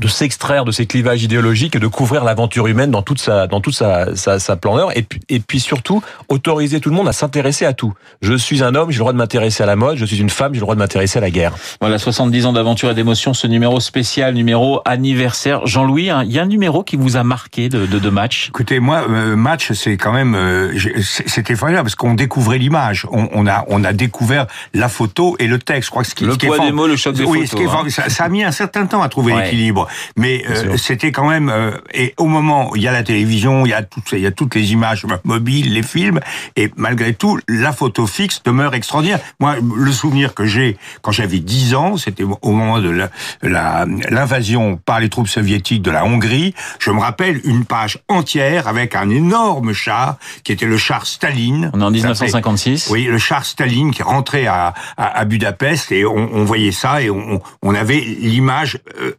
de 0.00 0.08
s'extraire 0.08 0.64
de 0.64 0.72
ces 0.72 0.86
clivages 0.86 1.22
idéologiques 1.22 1.76
et 1.76 1.80
de 1.80 1.86
couvrir 1.86 2.24
l'aventure 2.24 2.66
humaine 2.66 2.90
dans 2.90 3.02
toute 3.02 3.20
sa 3.20 3.46
dans 3.46 3.60
toute 3.60 3.74
sa, 3.74 4.14
sa, 4.16 4.38
sa 4.38 4.56
planeur 4.56 4.96
et 4.96 5.02
puis, 5.02 5.20
et 5.28 5.40
puis 5.40 5.60
surtout 5.60 6.02
autoriser 6.28 6.80
tout 6.80 6.90
le 6.90 6.96
monde 6.96 7.08
à 7.08 7.12
s'intéresser 7.12 7.64
à 7.64 7.72
tout. 7.72 7.92
Je 8.22 8.34
suis 8.34 8.62
un 8.62 8.74
homme, 8.74 8.90
j'ai 8.90 8.96
le 8.96 9.00
droit 9.00 9.12
de 9.12 9.18
m'intéresser 9.18 9.62
à 9.62 9.66
la 9.66 9.76
mode, 9.76 9.96
je 9.96 10.04
suis 10.04 10.20
une 10.20 10.30
femme, 10.30 10.54
j'ai 10.54 10.60
le 10.60 10.64
droit 10.64 10.74
de 10.74 10.80
m'intéresser 10.80 11.18
à 11.18 11.20
la 11.20 11.30
guerre. 11.30 11.54
Voilà, 11.80 11.98
70 11.98 12.46
ans 12.46 12.52
d'aventure 12.52 12.90
et 12.90 12.94
d'émotion, 12.94 13.34
ce 13.34 13.46
numéro 13.46 13.80
spécial, 13.80 14.34
numéro 14.34 14.80
anniversaire. 14.84 15.66
Jean-Louis, 15.66 16.10
hein, 16.10 16.22
il 16.24 16.32
y 16.32 16.38
a 16.38 16.42
un 16.42 16.46
numéro 16.46 16.82
qui 16.82 16.96
vous 16.96 17.16
a 17.16 17.24
marqué 17.24 17.68
de, 17.68 17.86
de, 17.86 17.98
de 17.98 18.10
match? 18.10 18.48
Écoutez, 18.48 18.80
moi, 18.80 19.04
euh, 19.08 19.36
match, 19.36 19.72
c'est 19.72 19.96
quand 19.96 20.12
même, 20.12 20.34
euh, 20.34 20.78
c'était 21.02 21.56
formidable 21.56 21.84
parce 21.84 21.94
qu'on 21.94 22.14
découvrait 22.14 22.58
l'image. 22.58 23.06
On, 23.10 23.28
on, 23.32 23.46
a 23.46 23.64
on 23.68 23.84
a 23.84 23.92
découvert 23.92 24.46
la 24.74 24.88
photo 24.88 25.36
et 25.38 25.46
le 25.46 25.58
texte. 25.58 25.86
Je 25.86 25.90
crois 25.90 26.02
que 26.02 26.08
ce 26.08 26.14
qui, 26.14 26.24
le 26.24 26.32
ce 26.32 26.38
poids 26.38 26.58
des 26.58 26.72
mots, 26.72 26.86
le 26.86 26.96
choc 26.96 27.14
des 27.14 27.24
oui, 27.24 27.46
photos. 27.46 27.50
Ce 27.50 27.56
qui 27.56 27.62
est, 27.62 27.66
hein. 27.66 27.90
ça, 27.90 28.08
ça, 28.08 28.24
a 28.24 28.28
mis 28.28 28.44
un 28.44 28.52
certain 28.52 28.86
temps 28.86 29.02
à 29.02 29.08
trouver 29.08 29.34
l'équilibre. 29.34 29.87
Mais 30.16 30.44
euh, 30.48 30.76
c'était 30.76 31.12
quand 31.12 31.28
même 31.28 31.48
euh, 31.48 31.72
et 31.92 32.14
au 32.16 32.26
moment 32.26 32.74
il 32.74 32.82
y 32.82 32.88
a 32.88 32.92
la 32.92 33.02
télévision, 33.02 33.66
il 33.66 33.70
y 33.70 33.74
a 33.74 33.82
toutes 33.82 34.12
il 34.12 34.20
y 34.20 34.26
a 34.26 34.32
toutes 34.32 34.54
les 34.54 34.72
images 34.72 35.06
mobiles, 35.24 35.72
les 35.72 35.82
films 35.82 36.20
et 36.56 36.70
malgré 36.76 37.14
tout 37.14 37.38
la 37.48 37.72
photo 37.72 38.06
fixe 38.06 38.42
demeure 38.42 38.74
extraordinaire. 38.74 39.20
Moi 39.40 39.56
le 39.76 39.92
souvenir 39.92 40.34
que 40.34 40.46
j'ai 40.46 40.76
quand 41.02 41.12
j'avais 41.12 41.38
10 41.38 41.74
ans, 41.74 41.96
c'était 41.96 42.24
au 42.24 42.52
moment 42.52 42.80
de 42.80 43.08
l'invasion 43.42 44.70
la, 44.70 44.76
par 44.84 45.00
les 45.00 45.08
troupes 45.08 45.28
soviétiques 45.28 45.82
de 45.82 45.90
la 45.90 46.04
Hongrie, 46.04 46.54
je 46.78 46.90
me 46.90 47.00
rappelle 47.00 47.40
une 47.44 47.64
page 47.64 47.98
entière 48.08 48.68
avec 48.68 48.94
un 48.94 49.10
énorme 49.10 49.72
char 49.72 50.16
qui 50.44 50.52
était 50.52 50.66
le 50.66 50.76
char 50.76 51.06
Staline. 51.06 51.70
On 51.74 51.80
est 51.80 51.84
en 51.84 51.90
1956. 51.90 52.88
Oui, 52.90 53.04
le 53.04 53.18
char 53.18 53.44
Staline 53.44 53.90
qui 53.90 54.02
rentrait 54.02 54.46
à, 54.46 54.74
à, 54.96 55.18
à 55.18 55.24
Budapest 55.24 55.92
et 55.92 56.04
on, 56.04 56.28
on, 56.32 56.44
voyait 56.44 56.72
ça 56.72 57.02
et 57.02 57.10
on, 57.10 57.40
on 57.62 57.74
avait 57.74 58.00
l'image 58.00 58.78
euh, 59.00 59.12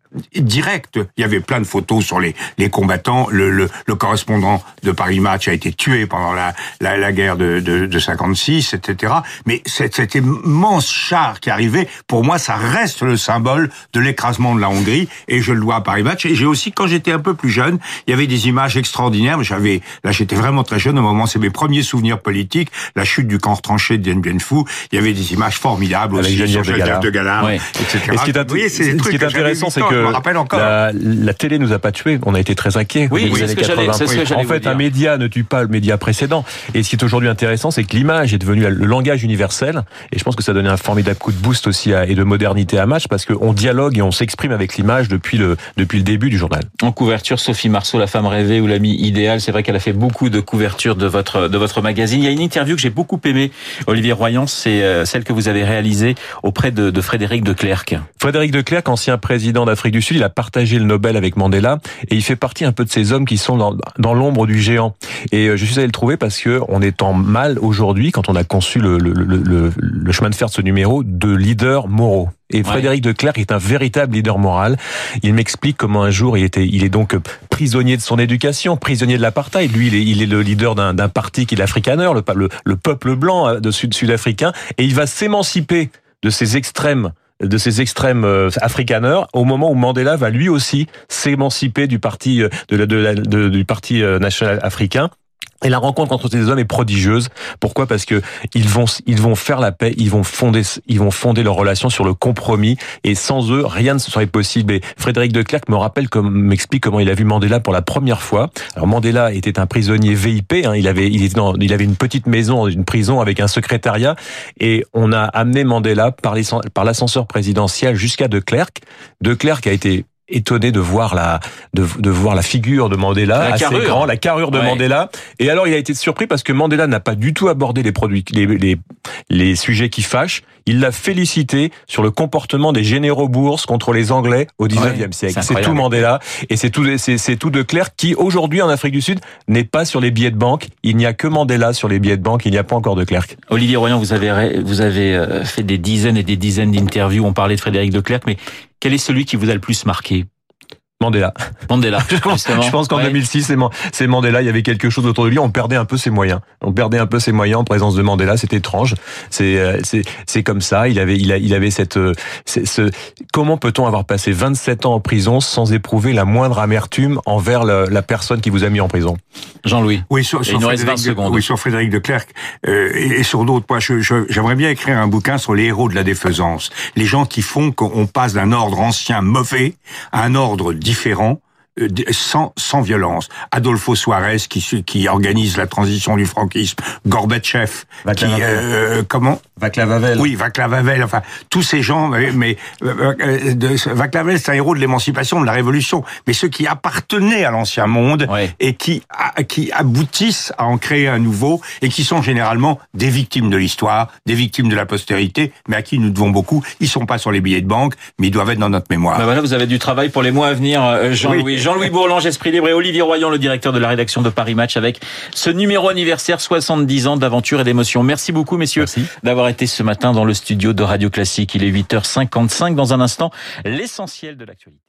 direct. 0.49 0.99
Il 1.15 1.21
y 1.21 1.23
avait 1.23 1.39
plein 1.39 1.59
de 1.59 1.65
photos 1.65 2.03
sur 2.03 2.19
les, 2.19 2.35
les 2.57 2.69
combattants. 2.69 3.27
Le, 3.31 3.49
le, 3.49 3.69
le 3.85 3.95
correspondant 3.95 4.61
de 4.83 4.91
Paris 4.91 5.21
Match 5.21 5.47
a 5.47 5.53
été 5.53 5.71
tué 5.71 6.05
pendant 6.05 6.33
la, 6.33 6.53
la, 6.81 6.97
la 6.97 7.11
guerre 7.13 7.37
de, 7.37 7.61
de, 7.61 7.85
de 7.85 7.99
56, 7.99 8.73
etc. 8.73 9.13
Mais 9.45 9.61
cet, 9.65 9.95
cet 9.95 10.15
immense 10.15 10.91
char 10.91 11.39
qui 11.39 11.49
arrivait, 11.49 11.87
pour 12.07 12.23
moi, 12.23 12.37
ça 12.37 12.55
reste 12.55 13.03
le 13.03 13.15
symbole 13.15 13.69
de 13.93 13.99
l'écrasement 13.99 14.55
de 14.55 14.59
la 14.59 14.69
Hongrie 14.69 15.07
et 15.27 15.41
je 15.41 15.53
le 15.53 15.61
dois 15.61 15.77
à 15.77 15.81
Paris 15.81 16.03
Match. 16.03 16.25
Et 16.25 16.35
j'ai 16.35 16.45
aussi, 16.45 16.71
quand 16.71 16.87
j'étais 16.87 17.11
un 17.11 17.19
peu 17.19 17.33
plus 17.33 17.49
jeune, 17.49 17.79
il 18.07 18.11
y 18.11 18.13
avait 18.13 18.27
des 18.27 18.47
images 18.47 18.75
extraordinaires. 18.75 19.41
J'avais, 19.43 19.81
là, 20.03 20.11
j'étais 20.11 20.35
vraiment 20.35 20.63
très 20.63 20.79
jeune 20.79 20.97
au 20.97 21.01
moment, 21.03 21.25
c'est 21.27 21.39
mes 21.39 21.49
premiers 21.51 21.83
souvenirs 21.83 22.19
politiques, 22.19 22.71
la 22.95 23.05
chute 23.05 23.27
du 23.27 23.37
camp 23.37 23.55
tranché 23.55 23.97
de 23.97 24.03
Dien 24.03 24.15
Bien 24.19 24.39
Phu. 24.39 24.63
Il 24.91 24.95
y 24.95 24.97
avait 24.97 25.13
des 25.13 25.33
images 25.33 25.57
formidables 25.57 26.15
aussi 26.15 26.35
sur 26.47 26.63
Geneviève 26.63 26.99
de 26.99 27.09
Galard, 27.09 27.49
etc. 27.51 27.99
Et 28.11 28.17
ce 28.17 28.23
qui 28.23 28.31
est, 28.61 28.69
ce 29.03 29.09
qui 29.09 29.15
est 29.15 29.23
intéressant, 29.23 29.69
c'est 29.69 29.81
que 29.81 30.03
la, 30.51 30.91
la, 30.93 31.33
télé 31.33 31.59
nous 31.59 31.73
a 31.73 31.79
pas 31.79 31.91
tués. 31.91 32.19
On 32.25 32.35
a 32.35 32.39
été 32.39 32.55
très 32.55 32.77
inquiets. 32.77 33.07
Oui, 33.11 33.29
oui, 33.31 33.39
ce 33.39 34.35
En 34.35 34.43
fait, 34.43 34.67
un 34.67 34.75
média 34.75 35.17
ne 35.17 35.27
tue 35.27 35.43
pas 35.43 35.61
le 35.61 35.67
média 35.67 35.97
précédent. 35.97 36.45
Et 36.73 36.83
ce 36.83 36.89
qui 36.89 36.95
est 36.95 37.03
aujourd'hui 37.03 37.29
intéressant, 37.29 37.71
c'est 37.71 37.83
que 37.83 37.95
l'image 37.95 38.33
est 38.33 38.37
devenue 38.37 38.67
le 38.69 38.85
langage 38.85 39.23
universel. 39.23 39.83
Et 40.11 40.19
je 40.19 40.23
pense 40.23 40.35
que 40.35 40.43
ça 40.43 40.51
a 40.51 40.55
donné 40.55 40.69
un 40.69 40.77
formidable 40.77 41.17
coup 41.17 41.31
de 41.31 41.37
boost 41.37 41.67
aussi 41.67 41.93
à, 41.93 42.05
et 42.05 42.15
de 42.15 42.23
modernité 42.23 42.79
à 42.79 42.85
Match 42.85 43.07
parce 43.07 43.25
qu'on 43.25 43.53
dialogue 43.53 43.97
et 43.97 44.01
on 44.01 44.11
s'exprime 44.11 44.51
avec 44.51 44.77
l'image 44.77 45.07
depuis 45.07 45.37
le, 45.37 45.57
depuis 45.77 45.97
le 45.97 46.03
début 46.03 46.29
du 46.29 46.37
journal. 46.37 46.63
En 46.81 46.91
couverture, 46.91 47.39
Sophie 47.39 47.69
Marceau, 47.69 47.99
la 47.99 48.07
femme 48.07 48.25
rêvée 48.25 48.61
ou 48.61 48.67
l'ami 48.67 48.95
idéal. 48.95 49.41
C'est 49.41 49.51
vrai 49.51 49.63
qu'elle 49.63 49.75
a 49.75 49.79
fait 49.79 49.93
beaucoup 49.93 50.29
de 50.29 50.39
couvertures 50.39 50.95
de 50.95 51.07
votre, 51.07 51.47
de 51.47 51.57
votre 51.57 51.81
magazine. 51.81 52.19
Il 52.19 52.25
y 52.25 52.27
a 52.27 52.31
une 52.31 52.41
interview 52.41 52.75
que 52.75 52.81
j'ai 52.81 52.89
beaucoup 52.89 53.19
aimée, 53.25 53.51
Olivier 53.87 54.13
Royan, 54.13 54.47
c'est 54.47 54.83
euh, 54.83 55.05
celle 55.05 55.23
que 55.23 55.33
vous 55.33 55.47
avez 55.47 55.63
réalisée 55.63 56.15
auprès 56.43 56.71
de, 56.71 56.89
de 56.89 57.01
Frédéric 57.01 57.43
de 57.43 57.53
Klerk. 57.53 57.95
Frédéric 58.19 58.51
de 58.51 58.61
Klerk, 58.61 58.87
ancien 58.89 59.17
président 59.17 59.65
d'Afrique 59.65 59.93
du 59.93 60.01
Sud, 60.01 60.17
il 60.17 60.23
a 60.23 60.28
partagé 60.29 60.79
le 60.79 60.85
Nobel 60.85 61.17
avec 61.17 61.35
Mandela 61.35 61.79
et 62.09 62.15
il 62.15 62.23
fait 62.23 62.35
partie 62.35 62.65
un 62.65 62.71
peu 62.71 62.85
de 62.85 62.89
ces 62.89 63.11
hommes 63.11 63.25
qui 63.25 63.37
sont 63.37 63.57
dans, 63.57 63.75
dans 63.97 64.13
l'ombre 64.13 64.47
du 64.47 64.59
géant. 64.59 64.95
Et 65.31 65.47
euh, 65.47 65.57
je 65.57 65.65
suis 65.65 65.77
allé 65.77 65.87
le 65.87 65.91
trouver 65.91 66.17
parce 66.17 66.39
que 66.39 66.61
on 66.67 66.81
est 66.81 67.01
en 67.01 67.13
mal 67.13 67.59
aujourd'hui, 67.59 68.11
quand 68.11 68.29
on 68.29 68.35
a 68.35 68.43
conçu 68.43 68.79
le, 68.79 68.97
le, 68.97 69.11
le, 69.13 69.71
le 69.77 70.11
chemin 70.11 70.29
de 70.29 70.35
fer 70.35 70.47
de 70.47 70.53
ce 70.53 70.61
numéro, 70.61 71.03
de 71.03 71.33
leaders 71.33 71.87
moraux. 71.87 72.29
Et 72.51 72.63
Frédéric 72.63 73.01
de 73.01 73.11
Klerk 73.11 73.37
est 73.37 73.51
un 73.51 73.59
véritable 73.59 74.15
leader 74.15 74.39
moral. 74.39 74.77
Il 75.21 75.35
m'explique 75.35 75.77
comment 75.77 76.01
un 76.01 76.09
jour 76.09 76.35
il 76.35 76.43
était, 76.43 76.65
il 76.65 76.83
est 76.83 76.89
donc 76.89 77.15
prisonnier 77.51 77.95
de 77.95 78.01
son 78.01 78.17
éducation, 78.17 78.75
prisonnier 78.75 79.17
de 79.17 79.21
l'apartheid. 79.21 79.71
Lui, 79.71 79.87
il 79.87 79.95
est, 79.95 80.03
il 80.03 80.23
est 80.23 80.25
le 80.25 80.41
leader 80.41 80.73
d'un 80.73 81.09
parti 81.09 81.45
qui 81.45 81.53
est 81.53 81.57
l'Afrikaner, 81.59 82.09
le, 82.13 82.23
le, 82.33 82.49
le 82.65 82.75
peuple 82.75 83.15
blanc 83.15 83.47
euh, 83.47 83.59
de 83.59 83.69
sud 83.69 83.93
sud-africain, 83.93 84.51
et 84.79 84.83
il 84.83 84.95
va 84.95 85.05
s'émanciper 85.05 85.91
de 86.23 86.29
ces 86.31 86.57
extrêmes 86.57 87.11
de 87.41 87.57
ces 87.57 87.81
extrêmes 87.81 88.25
euh, 88.25 88.49
africaneurs 88.61 89.27
au 89.33 89.45
moment 89.45 89.71
où 89.71 89.75
Mandela 89.75 90.15
va 90.15 90.29
lui 90.29 90.49
aussi 90.49 90.87
s'émanciper 91.07 91.87
du 91.87 91.99
parti 91.99 92.43
euh, 92.43 93.49
du 93.49 93.65
parti 93.65 94.01
national 94.01 94.59
africain 94.61 95.09
et 95.63 95.69
la 95.69 95.77
rencontre 95.77 96.13
entre 96.13 96.29
ces 96.29 96.49
hommes 96.49 96.59
est 96.59 96.65
prodigieuse. 96.65 97.29
Pourquoi? 97.59 97.85
Parce 97.87 98.05
que 98.05 98.21
ils 98.53 98.67
vont 98.67 98.85
ils 99.05 99.21
vont 99.21 99.35
faire 99.35 99.59
la 99.59 99.71
paix, 99.71 99.93
ils 99.97 100.09
vont 100.09 100.23
fonder 100.23 100.61
ils 100.87 100.99
vont 100.99 101.11
fonder 101.11 101.43
leur 101.43 101.55
relation 101.55 101.89
sur 101.89 102.05
le 102.05 102.13
compromis 102.13 102.77
et 103.03 103.15
sans 103.15 103.51
eux 103.51 103.65
rien 103.65 103.93
ne 103.93 103.99
serait 103.99 104.27
possible. 104.27 104.73
Et 104.73 104.81
Frédéric 104.97 105.31
de 105.31 105.41
Klerk 105.41 105.69
me 105.69 105.75
rappelle 105.75 106.09
comme 106.09 106.29
m'explique 106.31 106.83
comment 106.83 106.99
il 106.99 107.09
a 107.09 107.13
vu 107.13 107.25
Mandela 107.25 107.59
pour 107.59 107.73
la 107.73 107.81
première 107.81 108.21
fois. 108.21 108.49
Alors 108.75 108.87
Mandela 108.87 109.33
était 109.33 109.59
un 109.59 109.65
prisonnier 109.65 110.13
VIP, 110.13 110.53
hein, 110.65 110.75
il 110.75 110.87
avait 110.87 111.09
il 111.09 111.23
était 111.23 111.35
dans, 111.35 111.55
il 111.55 111.73
avait 111.73 111.83
une 111.83 111.95
petite 111.95 112.27
maison 112.27 112.67
une 112.67 112.85
prison 112.85 113.19
avec 113.19 113.39
un 113.39 113.47
secrétariat 113.47 114.15
et 114.59 114.85
on 114.93 115.11
a 115.11 115.23
amené 115.23 115.63
Mandela 115.63 116.11
par 116.11 116.85
l'ascenseur 116.85 117.27
présidentiel 117.27 117.95
jusqu'à 117.95 118.27
de 118.27 118.39
Klerk. 118.39 118.81
De 119.21 119.33
Klerk 119.33 119.67
a 119.67 119.71
été 119.71 120.05
étonné 120.29 120.71
de 120.71 120.79
voir 120.79 121.15
la 121.15 121.39
de, 121.73 121.85
de 121.99 122.09
voir 122.09 122.35
la 122.35 122.41
figure 122.41 122.89
de 122.89 122.95
Mandela 122.95 123.39
la 123.39 123.53
assez 123.53 123.63
carrure. 123.63 123.83
grand, 123.83 124.05
la 124.05 124.17
carrure 124.17 124.51
de 124.51 124.59
Mandela. 124.59 125.09
Et 125.39 125.49
alors 125.49 125.67
il 125.67 125.73
a 125.73 125.77
été 125.77 125.93
surpris 125.93 126.27
parce 126.27 126.43
que 126.43 126.53
Mandela 126.53 126.87
n'a 126.87 126.99
pas 126.99 127.15
du 127.15 127.33
tout 127.33 127.47
abordé 127.47 127.83
les 127.83 127.91
produits 127.91 128.23
les 128.31 128.45
les, 128.45 128.77
les 129.29 129.55
sujets 129.55 129.89
qui 129.89 130.01
fâchent. 130.01 130.43
Il 130.65 130.79
l'a 130.81 130.91
félicité 130.91 131.71
sur 131.87 132.03
le 132.03 132.11
comportement 132.11 132.73
des 132.73 132.83
généraux 132.83 133.27
bourses 133.27 133.65
contre 133.65 133.91
les 133.91 134.11
Anglais 134.11 134.47
au 134.59 134.67
19e 134.67 134.99
ouais, 134.99 135.07
siècle. 135.11 135.39
C'est 135.41 135.61
tout 135.61 135.73
Mandela 135.73 136.19
et 136.49 136.57
c'est 136.57 136.69
tout 136.69 136.85
c'est 136.97 137.37
tout 137.37 137.49
de 137.49 137.63
clair 137.63 137.95
qui 137.95 138.13
aujourd'hui 138.13 138.61
en 138.61 138.69
Afrique 138.69 138.93
du 138.93 139.01
Sud 139.01 139.19
n'est 139.47 139.63
pas 139.63 139.85
sur 139.85 139.99
les 139.99 140.11
billets 140.11 140.31
de 140.31 140.37
banque. 140.37 140.67
Il 140.83 140.97
n'y 140.97 141.05
a 141.05 141.13
que 141.13 141.27
Mandela 141.27 141.73
sur 141.73 141.87
les 141.87 141.99
billets 141.99 142.17
de 142.17 142.23
banque. 142.23 142.45
Il 142.45 142.51
n'y 142.51 142.57
a 142.57 142.63
pas 142.63 142.75
encore 142.75 142.95
de 142.95 143.03
Klerk. 143.03 143.37
Olivier 143.49 143.77
Royan, 143.77 143.97
vous 143.97 144.13
avez 144.13 144.61
vous 144.61 144.81
avez 144.81 145.15
euh, 145.15 145.43
fait 145.43 145.63
des 145.63 145.77
dizaines 145.77 146.17
et 146.17 146.23
des 146.23 146.37
dizaines 146.37 146.71
d'interviews. 146.71 147.25
On 147.25 147.33
parlait 147.33 147.55
de 147.55 147.61
Frédéric 147.61 147.91
de 147.91 147.99
Klerk, 147.99 148.23
mais 148.27 148.37
quel 148.79 148.93
est 148.93 148.97
celui 148.97 149.25
qui 149.25 149.35
vous 149.35 149.49
a 149.49 149.53
le 149.53 149.59
plus 149.59 149.85
marqué? 149.85 150.25
Mandela. 151.01 151.33
Mandela. 151.69 151.99
je 152.09 152.17
pense, 152.17 152.45
je 152.47 152.69
pense 152.69 152.87
qu'en 152.87 152.97
ouais. 152.97 153.05
2006, 153.05 153.53
c'est 153.91 154.07
Mandela. 154.07 154.41
Il 154.41 154.45
y 154.45 154.49
avait 154.49 154.63
quelque 154.63 154.89
chose 154.89 155.05
autour 155.05 155.25
de 155.25 155.29
lui. 155.29 155.39
On 155.39 155.49
perdait 155.49 155.77
un 155.77 155.85
peu 155.85 155.97
ses 155.97 156.09
moyens. 156.09 156.41
On 156.61 156.73
perdait 156.73 156.97
un 156.99 157.05
peu 157.05 157.19
ses 157.19 157.31
moyens 157.31 157.61
en 157.61 157.63
présence 157.63 157.95
de 157.95 158.01
Mandela. 158.01 158.35
C'est 158.37 158.53
étrange. 158.53 158.95
C'est 159.29 159.79
c'est 159.83 160.01
c'est 160.27 160.43
comme 160.43 160.61
ça. 160.61 160.89
Il 160.89 160.99
avait 160.99 161.17
il, 161.17 161.31
a, 161.31 161.37
il 161.37 161.53
avait 161.53 161.71
cette 161.71 161.97
ce 162.45 162.91
comment 163.31 163.57
peut-on 163.57 163.85
avoir 163.85 164.05
passé 164.05 164.31
27 164.31 164.85
ans 164.85 164.95
en 164.95 164.99
prison 164.99 165.39
sans 165.39 165.71
éprouver 165.71 166.13
la 166.13 166.25
moindre 166.25 166.59
amertume 166.59 167.21
envers 167.25 167.63
la, 167.63 167.85
la 167.85 168.01
personne 168.01 168.41
qui 168.41 168.49
vous 168.49 168.63
a 168.63 168.69
mis 168.69 168.81
en 168.81 168.87
prison? 168.87 169.17
Jean-Louis. 169.65 170.03
Oui, 170.09 170.23
sur, 170.23 170.43
sur, 170.45 170.61
Frédéric 170.61 171.03
de, 171.03 171.13
oui, 171.29 171.41
sur 171.41 171.59
Frédéric 171.59 171.89
de 171.89 171.99
Klerk 171.99 172.29
euh, 172.67 172.91
et, 172.93 173.19
et, 173.19 173.23
sur 173.23 173.45
d'autres. 173.45 173.65
Moi, 173.69 173.79
j'aimerais 173.79 174.01
je, 174.01 174.25
je, 174.29 174.53
bien 174.55 174.69
écrire 174.69 174.97
un 174.97 175.07
bouquin 175.07 175.37
sur 175.37 175.53
les 175.53 175.65
héros 175.65 175.89
de 175.89 175.95
la 175.95 176.03
défaisance. 176.03 176.69
Les 176.95 177.05
gens 177.05 177.25
qui 177.25 177.41
font 177.41 177.71
qu'on 177.71 178.05
passe 178.07 178.33
d'un 178.33 178.51
ordre 178.51 178.79
ancien 178.79 179.21
mauvais 179.21 179.75
à 180.11 180.23
un 180.23 180.35
ordre 180.35 180.73
différent 180.89 181.39
sans, 182.11 182.53
sans 182.57 182.81
violence. 182.81 183.29
Adolfo 183.51 183.95
Suarez 183.95 184.37
qui, 184.49 184.83
qui 184.83 185.07
organise 185.07 185.57
la 185.57 185.67
transition 185.67 186.17
du 186.17 186.25
franquisme, 186.25 186.77
Gorbatchev, 187.07 187.85
qui 188.15 188.25
euh, 188.25 189.03
comment 189.07 189.39
Vaclav 189.57 189.91
Havel. 189.91 190.19
Oui, 190.19 190.35
Vaclav 190.35 190.73
Havel. 190.73 191.03
Enfin, 191.03 191.21
tous 191.49 191.61
ces 191.61 191.81
gens. 191.81 192.07
Mais, 192.09 192.31
mais 192.31 192.57
euh, 192.83 193.53
de, 193.53 193.93
Vaclav 193.93 194.27
Havel, 194.27 194.39
c'est 194.39 194.51
un 194.51 194.55
héros 194.55 194.75
de 194.75 194.79
l'émancipation, 194.79 195.41
de 195.41 195.45
la 195.45 195.51
révolution. 195.51 196.03
Mais 196.27 196.33
ceux 196.33 196.47
qui 196.47 196.67
appartenaient 196.67 197.43
à 197.43 197.51
l'ancien 197.51 197.87
monde 197.87 198.27
ouais. 198.29 198.53
et 198.59 198.73
qui 198.73 199.03
a, 199.09 199.43
qui 199.43 199.71
aboutissent 199.71 200.53
à 200.57 200.65
en 200.65 200.77
créer 200.77 201.07
un 201.07 201.19
nouveau 201.19 201.61
et 201.81 201.89
qui 201.89 202.03
sont 202.03 202.21
généralement 202.21 202.79
des 202.93 203.09
victimes 203.09 203.49
de 203.49 203.57
l'histoire, 203.57 204.09
des 204.25 204.35
victimes 204.35 204.69
de 204.69 204.75
la 204.75 204.85
postérité, 204.85 205.51
mais 205.67 205.77
à 205.77 205.81
qui 205.81 205.99
nous 205.99 206.09
devons 206.09 206.29
beaucoup. 206.29 206.63
Ils 206.79 206.89
sont 206.89 207.05
pas 207.05 207.17
sur 207.17 207.31
les 207.31 207.41
billets 207.41 207.61
de 207.61 207.67
banque, 207.67 207.93
mais 208.19 208.27
ils 208.27 208.31
doivent 208.31 208.49
être 208.49 208.59
dans 208.59 208.69
notre 208.69 208.87
mémoire. 208.89 209.17
Ben 209.17 209.25
voilà, 209.25 209.41
vous 209.41 209.53
avez 209.53 209.67
du 209.67 209.79
travail 209.79 210.09
pour 210.09 210.23
les 210.23 210.31
mois 210.31 210.47
à 210.47 210.53
venir, 210.53 210.81
Jean-Louis. 211.13 211.43
Oui. 211.43 211.68
Jean-Louis 211.69 211.91
Bourlange, 211.91 212.25
Esprit 212.25 212.51
Libre 212.51 212.67
et 212.67 212.73
Olivier 212.73 213.03
Royan, 213.03 213.29
le 213.29 213.37
directeur 213.37 213.71
de 213.71 213.77
la 213.77 213.89
rédaction 213.89 214.23
de 214.23 214.31
Paris 214.31 214.55
Match 214.55 214.75
avec 214.75 214.99
ce 215.35 215.51
numéro 215.51 215.87
anniversaire 215.87 216.41
70 216.41 217.05
ans 217.05 217.15
d'aventure 217.15 217.61
et 217.61 217.63
d'émotion. 217.63 218.01
Merci 218.01 218.31
beaucoup, 218.31 218.57
messieurs, 218.57 218.85
d'avoir 219.21 219.49
été 219.49 219.67
ce 219.67 219.83
matin 219.83 220.11
dans 220.11 220.25
le 220.25 220.33
studio 220.33 220.73
de 220.73 220.81
Radio 220.81 221.11
Classique. 221.11 221.53
Il 221.53 221.63
est 221.63 221.69
8h55. 221.69 222.73
Dans 222.73 222.95
un 222.95 223.01
instant, 223.01 223.29
l'essentiel 223.65 224.35
de 224.35 224.45
l'actualité. 224.45 224.88